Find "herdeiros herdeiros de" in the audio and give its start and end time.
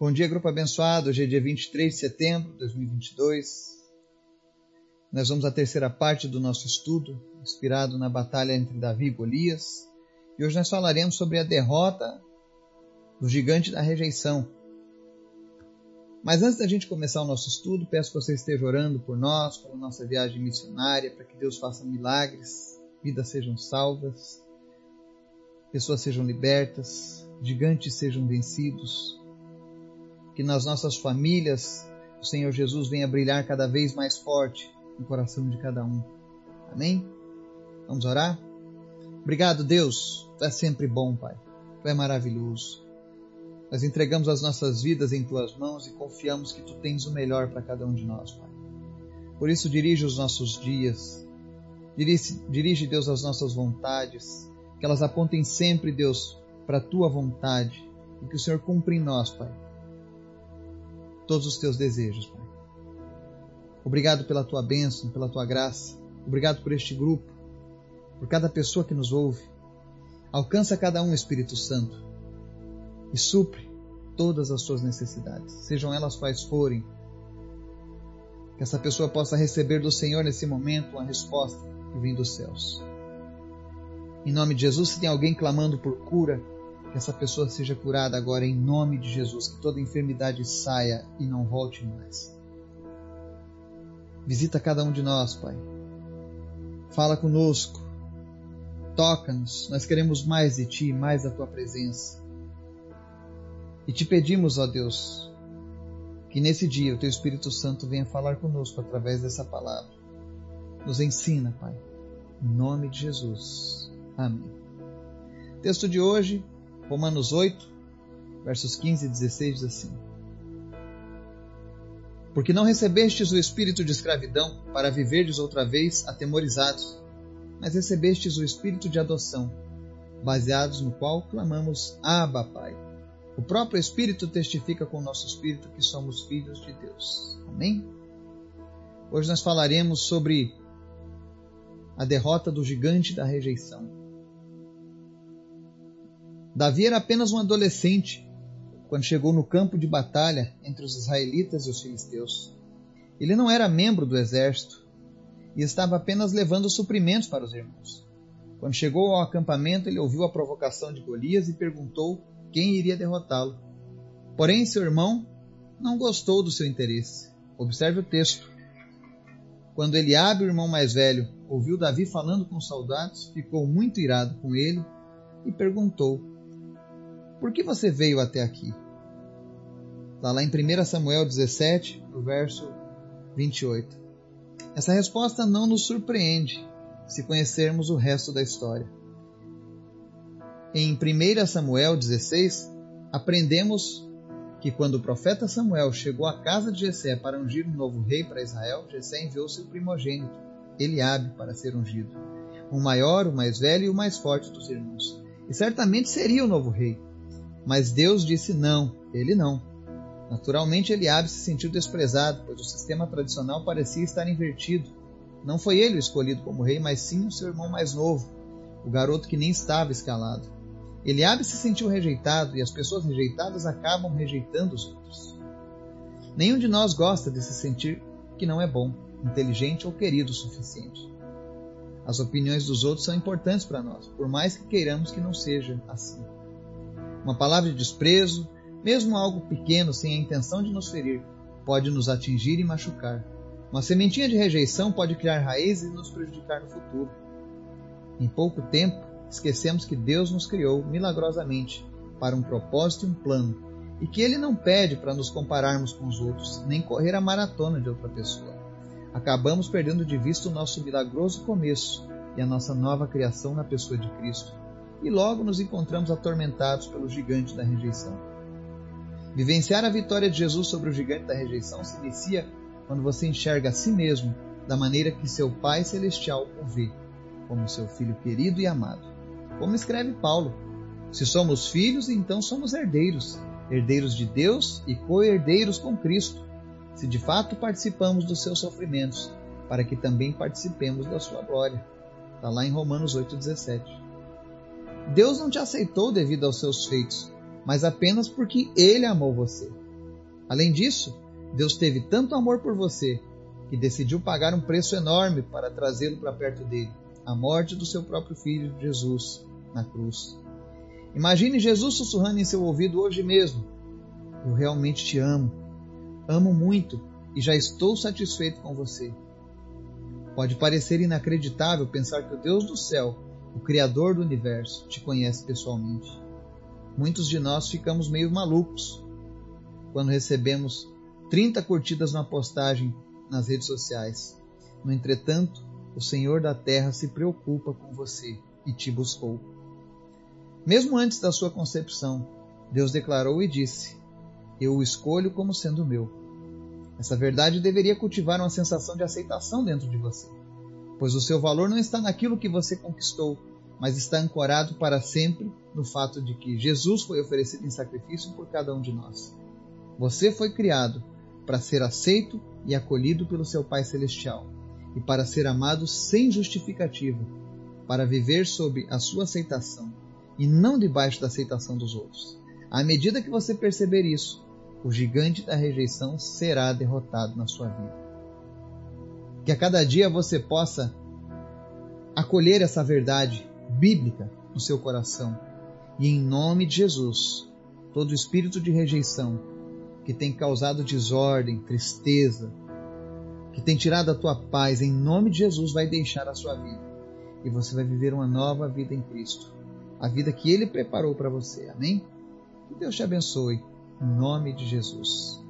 282.74-284.26